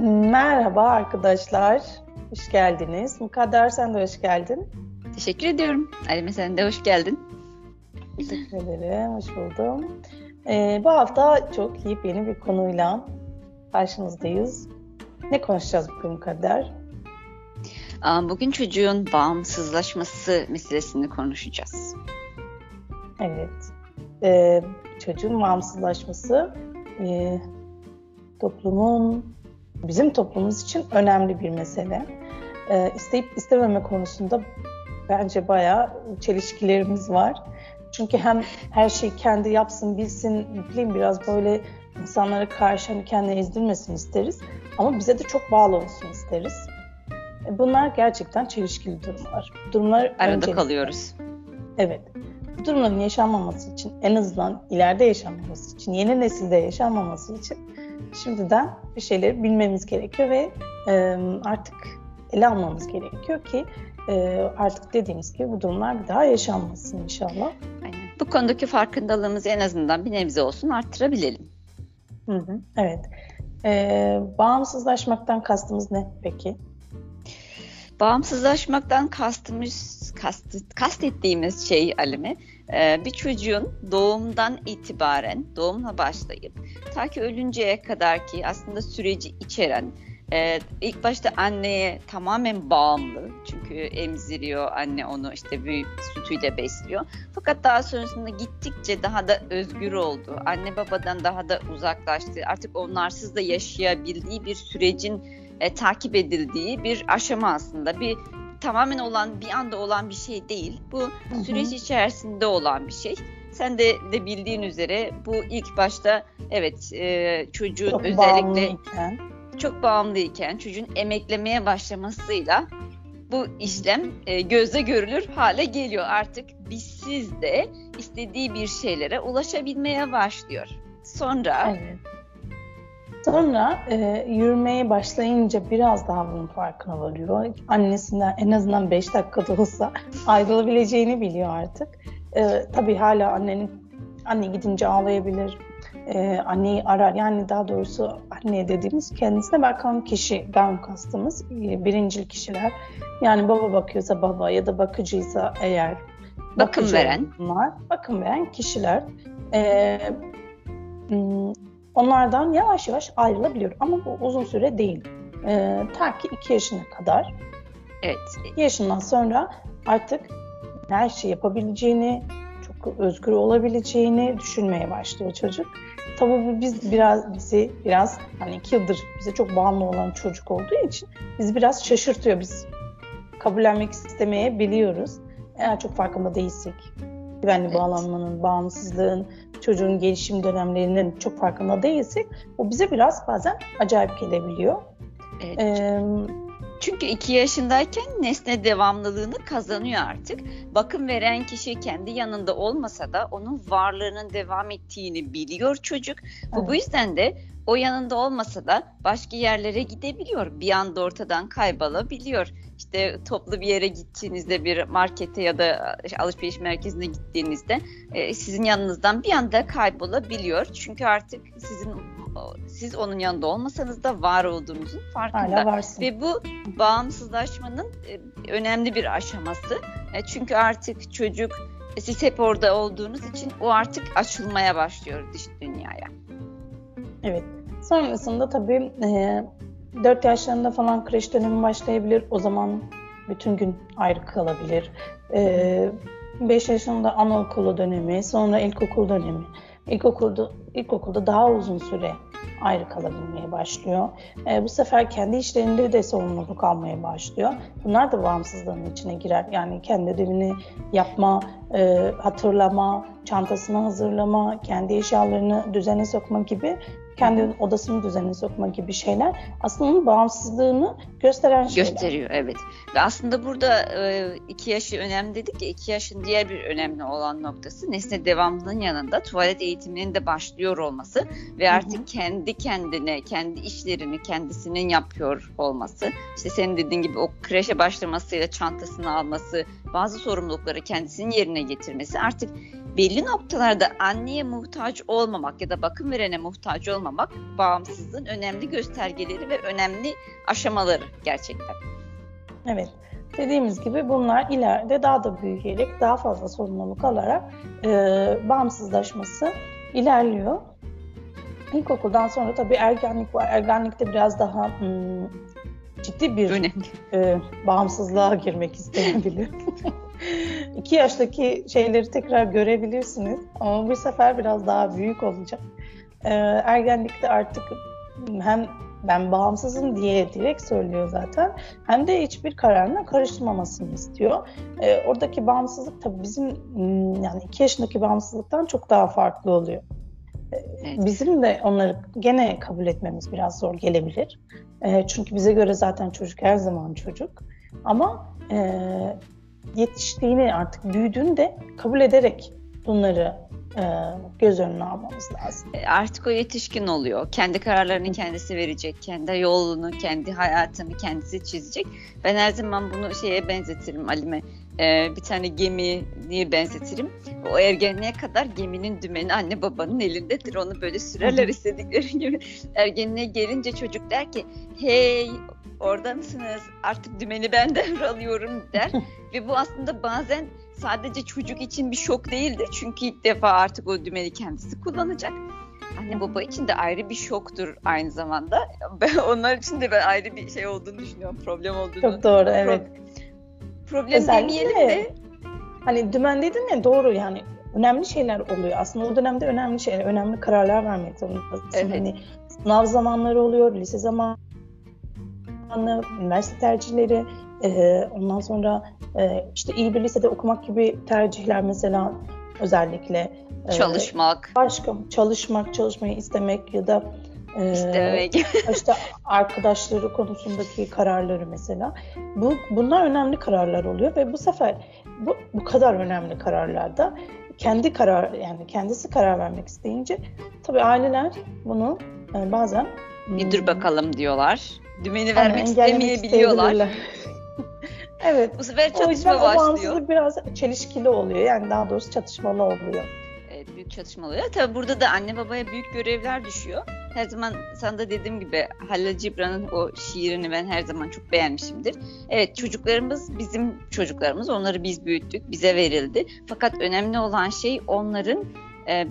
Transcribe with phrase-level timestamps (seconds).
[0.30, 1.82] Merhaba arkadaşlar.
[2.30, 3.20] Hoş geldiniz.
[3.20, 4.68] Mukadder sen de hoş geldin.
[5.14, 5.90] Teşekkür ediyorum.
[6.10, 7.20] Alime sen de hoş geldin.
[8.16, 9.14] Teşekkür ederim.
[9.14, 10.02] Hoş buldum.
[10.46, 13.06] Ee, bu hafta çok yeni bir konuyla
[13.72, 14.68] karşınızdayız.
[15.30, 16.72] Ne konuşacağız bugün Mukadder?
[18.22, 21.94] Bugün çocuğun bağımsızlaşması meselesini konuşacağız.
[23.20, 23.72] Evet.
[24.22, 24.62] Ee,
[25.04, 26.54] çocuğun bağımsızlaşması
[27.00, 27.38] e,
[28.40, 29.39] toplumun
[29.82, 32.06] bizim toplumumuz için önemli bir mesele.
[32.70, 34.40] Ee, isteyip istememe konusunda
[35.08, 35.90] bence bayağı
[36.20, 37.42] çelişkilerimiz var.
[37.92, 41.60] Çünkü hem her şeyi kendi yapsın, bilsin, bileyim biraz böyle
[42.02, 44.40] insanlara karşı hani kendini ezdirmesin isteriz.
[44.78, 46.54] Ama bize de çok bağlı olsun isteriz.
[47.46, 49.52] E, bunlar gerçekten çelişkili durumlar.
[49.72, 51.14] Durumlar arada öncelikle, kalıyoruz.
[51.78, 52.00] Evet.
[52.58, 57.58] Bu durumların yaşanmaması için, en azından ileride yaşanmaması için, yeni nesilde yaşanmaması için
[58.12, 60.50] şimdiden bir şeyleri bilmemiz gerekiyor ve
[60.88, 61.74] e, artık
[62.32, 63.64] ele almamız gerekiyor ki
[64.08, 67.52] e, artık dediğimiz gibi bu durumlar bir daha yaşanmasın inşallah.
[67.84, 68.00] Aynen.
[68.20, 71.48] Bu konudaki farkındalığımızı en azından bir nebze olsun arttırabilelim.
[72.26, 73.04] Hı hı, evet.
[73.64, 76.56] E, bağımsızlaşmaktan kastımız ne peki?
[78.00, 82.36] Bağımsızlaşmaktan kastımız, kast, kastettiğimiz şey Alime,
[82.72, 86.52] e, bir çocuğun doğumdan itibaren, doğumla başlayıp
[86.94, 89.92] ta ki ölünceye kadar ki aslında süreci içeren,
[90.32, 93.30] ee, ilk başta anneye tamamen bağımlı.
[93.50, 97.06] Çünkü emziriyor anne onu işte bir sütüyle besliyor.
[97.34, 100.36] Fakat daha sonrasında gittikçe daha da özgür oldu.
[100.46, 102.40] Anne babadan daha da uzaklaştı.
[102.46, 105.22] Artık onlarsız da yaşayabildiği bir sürecin
[105.60, 108.00] e, takip edildiği bir aşama aslında.
[108.00, 108.16] Bir
[108.60, 110.80] tamamen olan bir anda olan bir şey değil.
[110.92, 111.44] Bu Hı-hı.
[111.44, 113.14] süreç içerisinde olan bir şey.
[113.52, 119.18] Sen de, de bildiğin üzere bu ilk başta evet e, çocuğun Çok özellikle bağımlıyken.
[119.58, 122.66] çok bağımlıyken çocuğun emeklemeye başlamasıyla
[123.32, 126.04] bu işlem e, gözle görülür hale geliyor.
[126.08, 127.68] Artık bizsiz de
[127.98, 130.66] istediği bir şeylere ulaşabilmeye başlıyor.
[131.04, 131.98] Sonra evet.
[133.24, 137.46] Sonra e, yürümeye başlayınca biraz daha bunun farkına varıyor.
[137.68, 139.92] Annesinden en azından 5 dakikada olsa
[140.26, 141.88] ayrılabileceğini biliyor artık.
[142.36, 143.70] E, tabii hala annenin
[144.24, 145.58] anne gidince ağlayabilir.
[146.06, 147.14] E, anneyi arar.
[147.14, 152.72] Yani daha doğrusu anne dediğimiz kendisine bakan kişi, ben kastımız e, birincil kişiler.
[153.22, 155.94] Yani baba bakıyorsa baba ya da bakıcıysa eğer
[156.56, 159.02] bakım veren bunlar, bakım veren kişiler.
[159.54, 159.98] E,
[161.94, 163.72] onlardan yavaş yavaş ayrılabiliyor.
[163.80, 165.04] Ama bu uzun süre değil.
[165.46, 167.34] E, ta ki 2 yaşına kadar.
[168.02, 168.18] Evet.
[168.52, 169.50] 2 yaşından sonra
[169.86, 170.20] artık
[170.88, 172.22] her şey yapabileceğini,
[172.66, 175.66] çok özgür olabileceğini düşünmeye başlıyor çocuk.
[176.18, 181.08] Tabii biz biraz bizi biraz hani iki yıldır bize çok bağımlı olan çocuk olduğu için
[181.38, 182.40] bizi biraz şaşırtıyor.
[182.40, 182.66] Biz
[183.38, 185.18] kabullenmek istemeye biliyoruz.
[185.58, 186.74] Eğer çok farkında değilsek
[187.42, 187.74] güvenli evet.
[187.74, 189.26] bağlanmanın, bağımsızlığın,
[189.60, 192.26] çocuğun gelişim dönemlerinin çok farkında değilsek
[192.58, 194.82] o bize biraz bazen acayip gelebiliyor.
[195.44, 195.58] Evet.
[195.58, 196.00] Ee,
[196.80, 200.40] çünkü iki yaşındayken nesne devamlılığını kazanıyor artık.
[200.74, 206.16] Bakım veren kişi kendi yanında olmasa da onun varlığının devam ettiğini biliyor çocuk.
[206.52, 206.68] Bu, evet.
[206.68, 207.36] bu yüzden de
[207.66, 210.60] o yanında olmasa da başka yerlere gidebiliyor.
[210.60, 212.52] Bir anda ortadan kaybolabiliyor.
[212.78, 217.80] İşte toplu bir yere gittiğinizde bir markete ya da alışveriş merkezine gittiğinizde
[218.14, 220.66] e, sizin yanınızdan bir anda kaybolabiliyor.
[220.66, 221.92] Çünkü artık sizin
[222.66, 225.42] siz onun yanında olmasanız da var olduğunuzun farkında.
[226.00, 226.42] Ve bu
[226.78, 229.74] bağımsızlaşmanın e, önemli bir aşaması.
[230.14, 231.52] E, çünkü artık çocuk
[231.98, 236.06] siz hep orada olduğunuz için o artık açılmaya başlıyor dış dünyaya.
[237.22, 237.42] Evet.
[237.82, 239.44] Sonrasında tabii e,
[240.04, 242.24] 4 yaşlarında falan kreş dönemi başlayabilir.
[242.30, 242.82] O zaman
[243.28, 244.90] bütün gün ayrı kalabilir.
[245.34, 245.90] E,
[246.40, 249.44] 5 yaşında anaokulu dönemi, sonra ilkokul dönemi.
[249.90, 252.12] İlkokulda, ilkokulda daha uzun süre
[252.60, 254.08] ayrı kalabilmeye başlıyor.
[254.50, 257.52] E, bu sefer kendi işlerinde de sorumluluk almaya başlıyor.
[257.84, 259.46] Bunlar da bağımsızlığın içine girer.
[259.52, 260.52] Yani kendi ödevini
[260.92, 261.40] yapma,
[261.74, 266.78] e, hatırlama, çantasını hazırlama, kendi eşyalarını düzene sokma gibi
[267.20, 271.90] kendi odasını düzenine sokma gibi şeyler aslında onun bağımsızlığını gösteren şeyler.
[271.90, 272.56] Gösteriyor evet.
[272.94, 277.42] Ve aslında burada e, iki yaşı önemli dedik ya iki yaşın diğer bir önemli olan
[277.42, 281.24] noktası nesne devamlılığın yanında tuvalet eğitiminin de başlıyor olması
[281.58, 282.04] ve artık Hı-hı.
[282.04, 286.10] kendi kendine kendi işlerini kendisinin yapıyor olması.
[286.36, 289.64] İşte senin dediğin gibi o kreşe başlamasıyla çantasını alması
[289.94, 292.50] bazı sorumlulukları kendisinin yerine getirmesi artık
[293.00, 299.58] belli noktalarda anneye muhtaç olmamak ya da bakım verene muhtaç olmamak bağımsızlığın önemli göstergeleri ve
[299.58, 300.14] önemli
[300.46, 301.76] aşamaları gerçekten.
[302.66, 302.88] Evet.
[303.36, 307.42] Dediğimiz gibi bunlar ileride daha da büyüyerek daha fazla sorumluluk alarak
[307.84, 307.88] e,
[308.48, 309.52] bağımsızlaşması
[309.94, 310.60] ilerliyor.
[311.72, 313.46] İlkokuldan sonra tabii ergenlik var.
[313.50, 315.26] Ergenlikte biraz daha hmm,
[316.02, 316.72] ciddi bir
[317.12, 319.50] e, bağımsızlığa girmek isteyebilir.
[320.76, 325.60] İki yaştaki şeyleri tekrar görebilirsiniz ama bu sefer biraz daha büyük olacak.
[326.24, 326.34] E,
[326.64, 327.62] ergenlikte artık
[328.40, 328.66] hem
[329.02, 331.52] ben bağımsızım diye direkt söylüyor zaten.
[331.86, 334.48] Hem de hiçbir kararına karışmamasını istiyor.
[334.80, 336.46] E, oradaki bağımsızlık tabii bizim
[337.22, 339.82] yani iki yaşındaki bağımsızlıktan çok daha farklı oluyor.
[340.52, 340.98] Evet.
[341.04, 344.40] Bizim de onları gene kabul etmemiz biraz zor gelebilir.
[344.82, 347.42] E, çünkü bize göre zaten çocuk her zaman çocuk.
[347.84, 348.80] Ama e,
[349.76, 352.52] yetiştiğini artık büyüdüğünde kabul ederek
[352.86, 353.36] bunları
[353.76, 353.82] e,
[354.38, 355.70] göz önüne almamız lazım.
[355.74, 357.32] E, artık o yetişkin oluyor.
[357.32, 358.96] Kendi kararlarını kendisi verecek.
[359.02, 361.86] Kendi yolunu, kendi hayatını kendisi çizecek.
[362.24, 364.42] Ben her zaman bunu şeye benzetirim Alime.
[364.80, 367.10] Ee, bir tane gemi diye benzetirim.
[367.52, 370.54] O ergenliğe kadar geminin dümeni anne babanın elindedir.
[370.54, 372.38] Onu böyle sürerler istedikleri gibi.
[372.74, 374.46] Ergenliğe gelince çocuk der ki
[374.80, 375.30] hey
[375.80, 376.62] orada mısınız?
[376.82, 378.92] Artık dümeni ben devralıyorum der.
[379.34, 382.68] Ve bu aslında bazen sadece çocuk için bir şok değildir.
[382.80, 385.32] Çünkü ilk defa artık o dümeni kendisi kullanacak.
[385.98, 388.58] Anne baba için de ayrı bir şoktur aynı zamanda.
[389.00, 391.36] Ben onlar için de ben ayrı bir şey olduğunu düşünüyorum.
[391.44, 392.00] Problem olduğunu.
[392.00, 392.86] Çok doğru evet.
[393.86, 395.14] problem Özellikle, demeyelim de.
[395.84, 397.42] Hani dümen dedin ya doğru yani
[397.74, 398.72] önemli şeyler oluyor.
[398.76, 401.70] Aslında o dönemde önemli şeyler, önemli kararlar vermek zorundasın.
[401.74, 401.90] Evet.
[401.94, 402.16] Hani
[402.48, 403.98] sınav zamanları oluyor, lise
[405.74, 407.24] zamanı, üniversite tercihleri,
[407.62, 408.82] e, ondan sonra
[409.18, 412.12] e, işte iyi bir lisede okumak gibi tercihler mesela
[412.60, 413.32] özellikle.
[413.68, 414.52] E, çalışmak.
[414.56, 417.02] Başka çalışmak, çalışmayı istemek ya da
[417.56, 418.34] e, İstemek.
[418.70, 418.92] işte
[419.24, 421.94] arkadaşları konusundaki kararları mesela.
[422.36, 424.74] Bu bunlar önemli kararlar oluyor ve bu sefer
[425.20, 427.14] bu, bu kadar önemli kararlarda
[427.58, 430.18] kendi karar yani kendisi karar vermek isteyince
[430.62, 431.32] tabii aileler
[431.64, 431.98] bunu
[432.34, 432.86] e, bazen
[433.28, 434.70] bir dur hmm, bakalım diyorlar.
[435.04, 436.88] Dümeni vermek istemeyebiliyorlar.
[438.24, 438.58] Evet.
[438.58, 440.00] Bu sefer çatışma o yüzden başlıyor.
[440.00, 441.38] O biraz çelişkili oluyor.
[441.38, 443.04] Yani daha doğrusu çatışmalı oluyor.
[443.54, 444.44] Evet, büyük çatışma oluyor.
[444.52, 446.82] Tabii burada da anne babaya büyük görevler düşüyor.
[447.14, 451.94] Her zaman sana da dediğim gibi Halil Cibran'ın o şiirini ben her zaman çok beğenmişimdir.
[452.28, 454.50] Evet çocuklarımız bizim çocuklarımız.
[454.50, 455.50] Onları biz büyüttük.
[455.50, 456.26] Bize verildi.
[456.46, 458.44] Fakat önemli olan şey onların
[458.88, 459.06] e,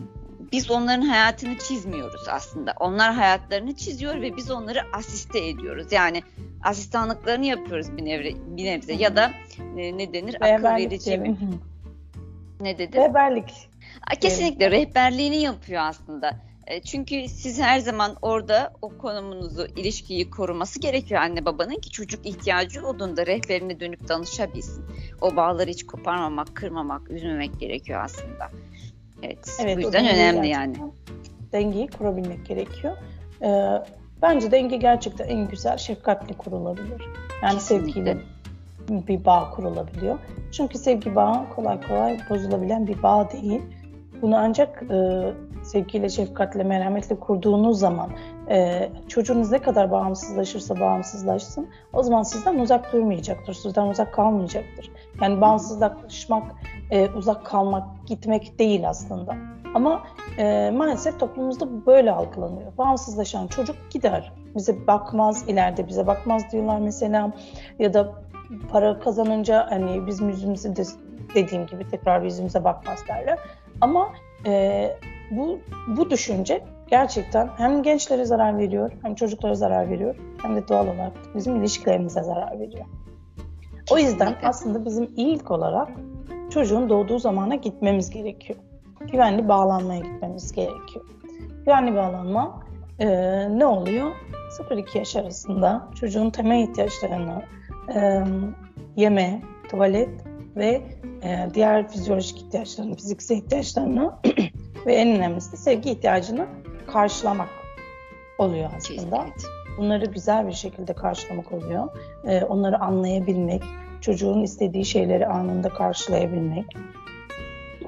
[0.51, 2.73] biz onların hayatını çizmiyoruz aslında.
[2.79, 5.91] Onlar hayatlarını çiziyor ve biz onları asiste ediyoruz.
[5.91, 6.23] Yani
[6.63, 8.93] asistanlıklarını yapıyoruz bir nebze, bir nebze.
[8.93, 9.31] ya da
[9.77, 11.37] e, ne denir akıl verici mi?
[12.61, 12.97] Ne dedi?
[12.97, 13.69] Rehberlik.
[14.21, 16.35] Kesinlikle rehberliğini yapıyor aslında.
[16.67, 22.25] E, çünkü siz her zaman orada o konumunuzu, ilişkiyi koruması gerekiyor anne babanın ki çocuk
[22.25, 24.85] ihtiyacı olduğunda rehberine dönüp danışabilsin.
[25.21, 28.51] O bağları hiç koparmamak, kırmamak, üzmemek gerekiyor aslında.
[29.23, 30.75] Evet, evet bu yüzden önemli yani.
[31.51, 32.97] Dengeyi kurabilmek gerekiyor.
[33.41, 33.83] Ee,
[34.21, 37.01] bence denge gerçekten en güzel şefkatle kurulabilir.
[37.43, 37.91] Yani Kesinlikle.
[37.91, 38.17] sevgiyle
[38.89, 40.19] bir bağ kurulabiliyor.
[40.51, 43.61] Çünkü sevgi bağı kolay kolay bozulabilen bir bağ değil.
[44.21, 45.21] Bunu ancak e,
[45.63, 48.09] sevgiyle, şefkatle, merhametle kurduğunuz zaman
[48.49, 54.91] e, çocuğunuz ne kadar bağımsızlaşırsa bağımsızlaşsın o zaman sizden uzak durmayacaktır, sizden uzak kalmayacaktır.
[55.21, 56.43] Yani bağımsızlaşmak,
[56.91, 59.35] e, uzak kalmak, gitmek değil aslında.
[59.75, 60.03] Ama
[60.37, 62.77] e, maalesef toplumumuzda böyle algılanıyor.
[62.77, 67.31] Bağımsızlaşan çocuk gider, bize bakmaz, ileride bize bakmaz diyorlar mesela.
[67.79, 68.13] Ya da
[68.69, 70.83] para kazanınca hani bizim yüzümüzü de
[71.35, 73.39] dediğim gibi tekrar yüzümüze bakmaz derler.
[73.81, 74.09] Ama
[74.45, 74.89] e,
[75.31, 75.59] bu,
[75.97, 81.13] bu düşünce gerçekten hem gençlere zarar veriyor, hem çocuklara zarar veriyor, hem de doğal olarak
[81.35, 82.85] bizim ilişkilerimize zarar veriyor.
[83.91, 85.89] O yüzden aslında bizim ilk olarak
[86.49, 88.59] çocuğun doğduğu zamana gitmemiz gerekiyor.
[89.11, 91.05] Güvenli bağlanmaya gitmemiz gerekiyor.
[91.65, 92.63] Güvenli bağlanma
[92.99, 93.07] e,
[93.59, 94.11] ne oluyor?
[94.69, 97.43] 0-2 yaş arasında çocuğun temel ihtiyaçlarını
[97.95, 98.23] e,
[98.95, 100.09] yeme, tuvalet
[100.55, 100.81] ve
[101.23, 104.13] e, diğer fizyolojik ihtiyaçlarını, fiziksel ihtiyaçlarını
[104.85, 106.47] ve en önemlisi de sevgi ihtiyacını
[106.87, 107.49] karşılamak
[108.37, 109.25] oluyor aslında.
[109.77, 111.87] Bunları güzel bir şekilde karşılamak oluyor.
[112.25, 113.63] E, onları anlayabilmek,
[114.01, 116.65] çocuğun istediği şeyleri anında karşılayabilmek.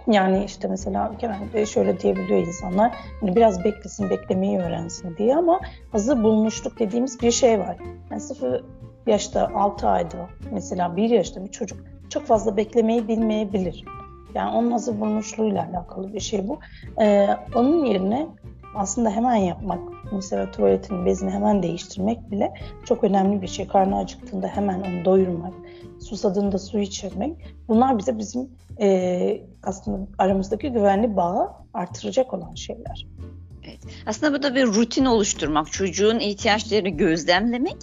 [0.08, 2.92] Yani işte mesela genelde şöyle diyebiliyor insanlar,
[3.22, 5.60] hani biraz beklesin, beklemeyi öğrensin diye ama
[5.92, 7.78] hazır bulmuşluk dediğimiz bir şey var.
[8.12, 8.64] Yani 0
[9.08, 11.78] yaşta, 6 ayda mesela 1 yaşta bir çocuk
[12.10, 13.86] çok fazla beklemeyi bilmeyebilir.
[14.36, 16.60] Yani onun hazır bulmuşluğuyla alakalı bir şey bu.
[17.02, 18.28] Ee, onun yerine
[18.76, 19.80] aslında hemen yapmak,
[20.12, 22.54] mesela tuvaletin bezini hemen değiştirmek bile
[22.86, 23.68] çok önemli bir şey.
[23.68, 25.54] Karnı acıktığında hemen onu doyurmak,
[26.02, 27.38] susadığında su içirmek.
[27.68, 28.50] Bunlar bize bizim
[28.82, 33.08] e, aslında aramızdaki güvenli bağı artıracak olan şeyler.
[33.66, 33.80] Evet.
[34.06, 37.78] Aslında bu da bir rutin oluşturmak, çocuğun ihtiyaçlarını gözlemlemek,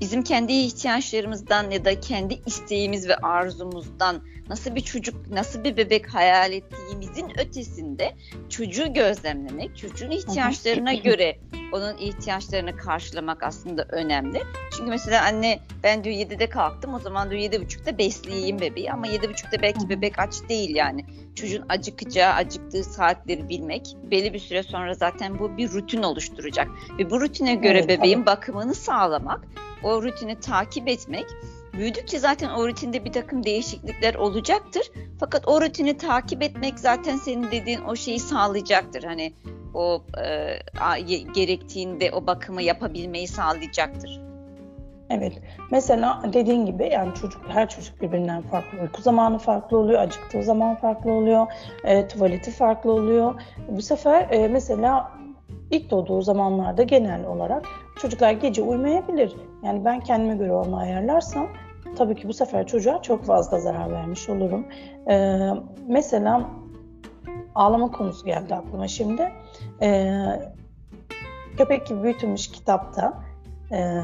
[0.00, 6.14] bizim kendi ihtiyaçlarımızdan ya da kendi isteğimiz ve arzumuzdan nasıl bir çocuk, nasıl bir bebek
[6.14, 8.16] hayal ettiğimizin ötesinde
[8.48, 11.38] çocuğu gözlemlemek, çocuğun ihtiyaçlarına göre
[11.72, 14.42] onun ihtiyaçlarını karşılamak aslında önemli.
[14.76, 19.62] Çünkü mesela anne ben diyor 7'de kalktım o zaman diyor 7.30'da besleyeyim bebeği ama 7.30'da
[19.62, 21.04] belki bebek aç değil yani.
[21.34, 26.68] Çocuğun acıkacağı, acıktığı saatleri bilmek belli bir süre sonra zaten bu bir rutin oluşturacak.
[26.98, 28.26] Ve bu rutine göre evet, bebeğin evet.
[28.26, 29.40] bakımını sağlamak,
[29.82, 31.26] o rutini takip etmek
[31.78, 34.90] Büyüdükçe zaten o rutinde bir takım değişiklikler olacaktır.
[35.20, 39.02] Fakat o rutini takip etmek zaten senin dediğin o şeyi sağlayacaktır.
[39.02, 39.32] Hani
[39.74, 41.00] o e,
[41.34, 44.25] gerektiğinde o bakımı yapabilmeyi sağlayacaktır.
[45.10, 45.32] Evet.
[45.70, 48.80] Mesela dediğin gibi yani çocuk her çocuk birbirinden farklı.
[48.82, 51.46] Uyku zamanı farklı oluyor, acıktığı zaman farklı oluyor,
[51.84, 53.34] e, tuvaleti farklı oluyor.
[53.68, 55.12] Bu sefer e, mesela
[55.70, 57.64] ilk doğduğu zamanlarda genel olarak
[58.00, 59.36] çocuklar gece uyumayabilir.
[59.62, 61.46] Yani ben kendime göre onu ayarlarsam
[61.96, 64.66] tabii ki bu sefer çocuğa çok fazla zarar vermiş olurum.
[65.10, 65.50] Ee,
[65.88, 66.50] mesela
[67.54, 69.32] ağlama konusu geldi aklıma şimdi.
[69.82, 70.24] Ee,
[71.56, 73.22] Köpek gibi büyütülmüş kitapta,
[73.72, 74.00] e,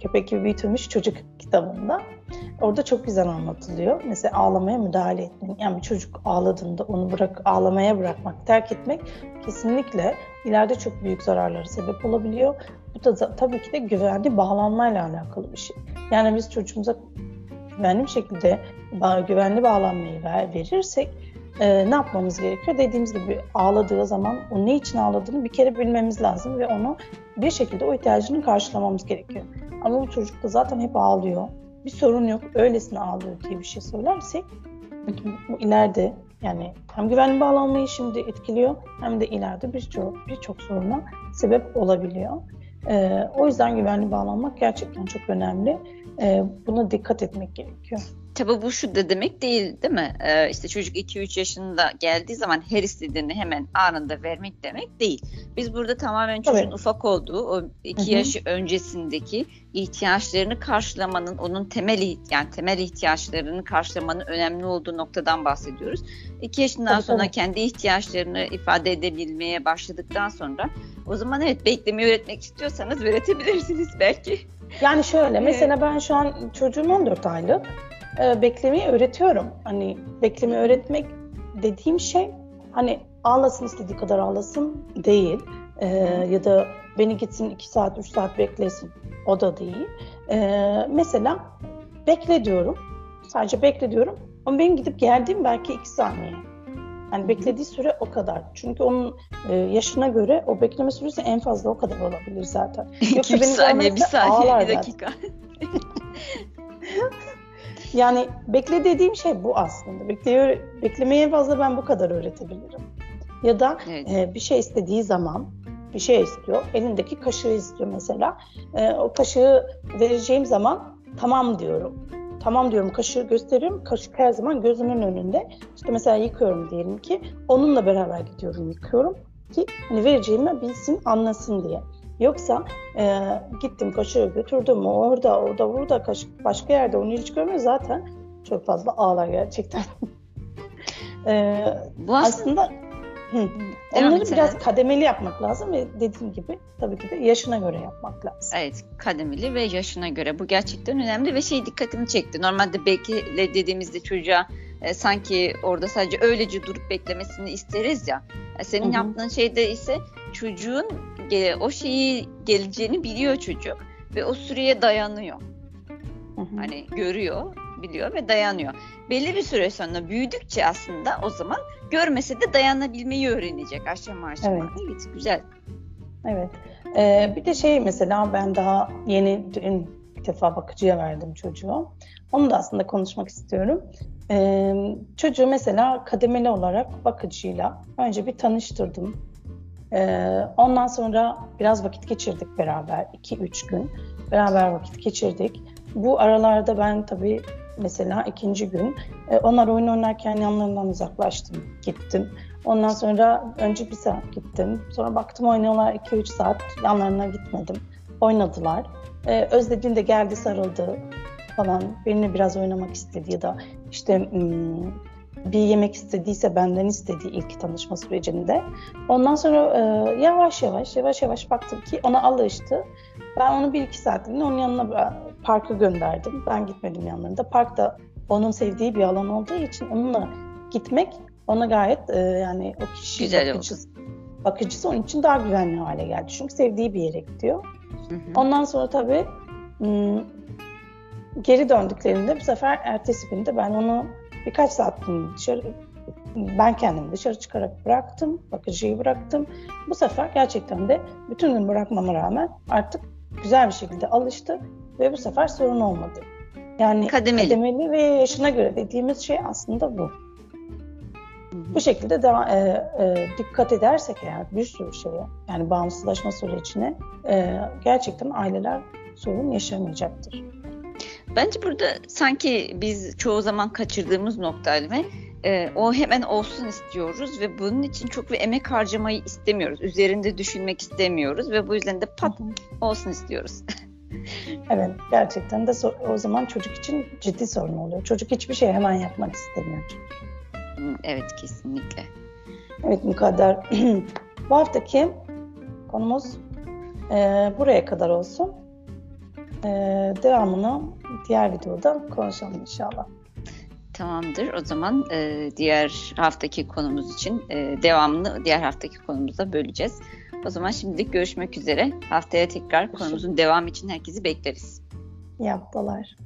[0.00, 2.00] Köpek gibi büyütülmüş çocuk kitabında
[2.60, 4.02] orada çok güzel anlatılıyor.
[4.04, 5.60] Mesela ağlamaya müdahale etmek.
[5.60, 9.00] Yani bir çocuk ağladığında onu bırak ağlamaya bırakmak, terk etmek
[9.44, 12.54] kesinlikle ileride çok büyük zararlara sebep olabiliyor.
[12.94, 15.76] Bu da tabii ki de güvenli bağlanmayla alakalı bir şey.
[16.10, 16.96] Yani biz çocuğumuza
[17.76, 18.60] güvenli bir şekilde
[19.28, 21.08] güvenli bağlanmayı verirsek
[21.60, 22.78] e, ne yapmamız gerekiyor?
[22.78, 26.96] Dediğimiz gibi ağladığı zaman o ne için ağladığını bir kere bilmemiz lazım ve onu
[27.36, 29.44] bir şekilde o ihtiyacını karşılamamız gerekiyor.
[29.86, 31.48] Ama bu çocuk da zaten hep ağlıyor.
[31.84, 34.44] Bir sorun yok, öylesine ağlıyor diye bir şey söylersek
[35.48, 36.12] bu ileride
[36.42, 42.32] yani hem güvenli bağlanmayı şimdi etkiliyor hem de ileride birçok birçok soruna sebep olabiliyor.
[42.88, 45.78] Ee, o yüzden güvenli bağlanmak gerçekten çok önemli.
[46.20, 48.00] Ee, buna dikkat etmek gerekiyor.
[48.36, 50.16] Tabi bu şu da demek değil değil mi?
[50.20, 55.22] Ee, işte çocuk 2-3 yaşında geldiği zaman her istediğini hemen anında vermek demek değil.
[55.56, 56.72] Biz burada tamamen çocuğun evet.
[56.72, 64.64] ufak olduğu o 2 yaşı öncesindeki ihtiyaçlarını karşılamanın onun temel yani temel ihtiyaçlarını karşılamanın önemli
[64.64, 66.00] olduğu noktadan bahsediyoruz.
[66.42, 67.30] 2 yaşından tabii, sonra tabii.
[67.30, 70.70] kendi ihtiyaçlarını ifade edebilmeye başladıktan sonra
[71.06, 74.55] o zaman evet beklemeyi öğretmek istiyorsanız öğretebilirsiniz belki.
[74.80, 77.66] Yani şöyle mesela ben şu an çocuğum 14 aylık
[78.22, 79.46] e, beklemeyi öğretiyorum.
[79.64, 81.06] Hani beklemeyi öğretmek
[81.62, 82.30] dediğim şey
[82.72, 85.38] hani ağlasın istediği kadar ağlasın değil.
[85.78, 85.86] E,
[86.30, 86.66] ya da
[86.98, 88.90] beni gitsin 2 saat 3 saat beklesin
[89.26, 89.88] o da değil.
[90.30, 90.38] E,
[90.90, 91.38] mesela
[92.06, 92.78] bekle diyorum.
[93.28, 94.18] Sadece bekle diyorum.
[94.46, 96.32] Ama benim gidip geldiğim belki 2 saniye.
[97.12, 98.42] Yani beklediği süre o kadar.
[98.54, 99.16] Çünkü onun
[99.50, 102.88] e, yaşına göre o bekleme süresi en fazla o kadar olabilir zaten.
[103.16, 105.06] Yoksa benim saniye, bir saniye, bir dakika.
[107.92, 110.08] Yani bekle dediğim şey bu aslında.
[110.08, 112.80] Bekliyor, beklemeye fazla ben bu kadar öğretebilirim.
[113.42, 114.10] Ya da evet.
[114.10, 115.46] e, bir şey istediği zaman
[115.94, 116.64] bir şey istiyor.
[116.74, 118.38] Elindeki kaşığı istiyor mesela.
[118.74, 119.66] E, o kaşığı
[120.00, 122.08] vereceğim zaman tamam diyorum.
[122.46, 123.84] Tamam diyorum kaşığı gösteriyorum.
[123.84, 125.48] Kaşık her zaman gözümün önünde.
[125.76, 127.20] İşte mesela yıkıyorum diyelim ki.
[127.48, 129.16] Onunla beraber gidiyorum yıkıyorum
[129.52, 131.80] ki hani vereceğimi bilsin anlasın diye.
[132.20, 132.64] Yoksa
[132.98, 133.20] e,
[133.62, 138.08] gittim kaşığı götürdüm orada orada burada kaşık başka yerde onu hiç görmüyor zaten
[138.48, 139.82] çok fazla ağlar gerçekten.
[141.26, 141.64] e,
[141.96, 142.85] Bu aslında, aslında
[143.30, 143.48] hı,
[143.92, 148.58] onları biraz kademeli yapmak lazım ve dediğim gibi tabii ki de yaşına göre yapmak lazım.
[148.58, 152.42] Evet kademeli ve yaşına göre bu gerçekten önemli ve şey dikkatimi çekti.
[152.42, 154.48] Normalde bekle dediğimizde çocuğa
[154.82, 158.22] e, sanki orada sadece öylece durup beklemesini isteriz ya.
[158.58, 158.94] E, senin Hı-hı.
[158.94, 159.98] yaptığın şeyde ise
[160.32, 160.86] çocuğun
[161.60, 163.78] o şeyi geleceğini biliyor çocuk
[164.14, 165.40] ve o süreye dayanıyor.
[166.36, 166.56] Hı-hı.
[166.56, 168.74] Hani görüyor, biliyor ve dayanıyor.
[169.10, 171.58] Belli bir süre sonra büyüdükçe aslında o zaman
[171.90, 174.56] görmese de dayanabilmeyi öğrenecek aşama aşama.
[174.56, 175.40] Evet, evet güzel.
[176.24, 176.50] Evet.
[176.96, 181.88] Ee, bir de şey mesela ben daha yeni dün bir defa bakıcıya verdim çocuğu.
[182.32, 183.82] Onu da aslında konuşmak istiyorum.
[184.30, 184.74] Ee,
[185.16, 189.16] çocuğu mesela kademeli olarak bakıcıyla önce bir tanıştırdım.
[189.92, 193.06] Ee, ondan sonra biraz vakit geçirdik beraber.
[193.22, 193.90] 2-3 gün
[194.30, 195.62] beraber vakit geçirdik.
[195.94, 197.42] Bu aralarda ben tabii
[197.78, 198.96] mesela ikinci gün.
[199.30, 202.30] E, onlar oyun oynarken yanlarından uzaklaştım, gittim.
[202.64, 204.82] Ondan sonra önce bir saat gittim.
[204.90, 206.62] Sonra baktım oynuyorlar 2-3 saat.
[206.84, 207.76] Yanlarına gitmedim.
[208.20, 208.86] Oynadılar.
[209.26, 210.96] E, özlediğinde geldi sarıldı
[211.56, 211.82] falan.
[212.06, 213.56] Benimle biraz oynamak istedi ya da
[213.90, 214.92] işte hmm,
[215.52, 218.62] bir yemek istediyse benden istediği ilk tanışma sürecinde.
[219.08, 219.80] Ondan sonra e,
[220.20, 222.84] yavaş yavaş yavaş yavaş baktım ki ona alıştı.
[223.38, 226.42] Ben onu bir iki saatliğine onun yanına parka gönderdim.
[226.46, 227.48] Ben gitmedim yanlarında.
[227.48, 227.96] Park da
[228.28, 230.28] onun sevdiği bir alan olduğu için onunla
[230.70, 231.08] gitmek
[231.46, 233.88] ona gayet e, yani o kişi Güzel bakıcısı,
[234.44, 236.28] bakıcısı onun için daha güvenli hale geldi.
[236.28, 237.64] Çünkü sevdiği bir yere gidiyor.
[238.08, 238.20] Hı hı.
[238.34, 239.24] Ondan sonra tabii
[241.42, 244.06] geri döndüklerinde bu sefer ertesi günde ben onu
[244.46, 245.00] birkaç saat
[245.36, 245.62] dışarı
[246.36, 248.42] ben kendimi dışarı çıkarak bıraktım.
[248.52, 249.46] Bakıcıyı bıraktım.
[249.88, 251.00] Bu sefer gerçekten de
[251.30, 253.00] bütün gün bırakmama rağmen artık
[253.42, 254.60] güzel bir şekilde alıştı
[254.98, 256.20] ve bu sefer sorun olmadı.
[256.78, 260.02] Yani kademeli, kademeli ve yaşına göre dediğimiz şey aslında bu.
[260.02, 261.74] Hı-hı.
[261.74, 262.58] Bu şekilde de e,
[263.04, 266.94] e, dikkat edersek eğer bir sürü şeye yani bağımsızlaşma sürecine
[267.28, 268.80] e, gerçekten aileler
[269.14, 270.44] sorun yaşamayacaktır.
[271.36, 275.04] Bence burada sanki biz çoğu zaman kaçırdığımız nokta Alime
[275.44, 279.82] e, o hemen olsun istiyoruz ve bunun için çok bir emek harcamayı istemiyoruz.
[279.82, 282.38] Üzerinde düşünmek istemiyoruz ve bu yüzden de pat
[282.80, 283.62] olsun istiyoruz.
[284.70, 285.72] evet gerçekten de
[286.08, 288.04] o zaman çocuk için ciddi sorun oluyor.
[288.04, 289.82] Çocuk hiçbir şey hemen yapmak istemiyor.
[291.04, 292.02] Evet kesinlikle.
[292.84, 293.56] Evet Mukadder.
[294.50, 295.08] bu haftaki
[295.88, 296.36] konumuz
[297.10, 297.14] e,
[297.58, 298.52] buraya kadar olsun.
[299.64, 299.68] E,
[300.22, 300.80] devamını
[301.28, 303.06] diğer videoda konuşalım inşallah.
[303.92, 304.54] Tamamdır.
[304.54, 310.00] O zaman e, diğer haftaki konumuz için e, devamını diğer haftaki konumuzda böleceğiz.
[310.46, 311.92] O zaman şimdilik görüşmek üzere.
[312.08, 314.82] Haftaya tekrar konumuzun devamı için herkesi bekleriz.
[315.40, 316.16] İyi haftalar.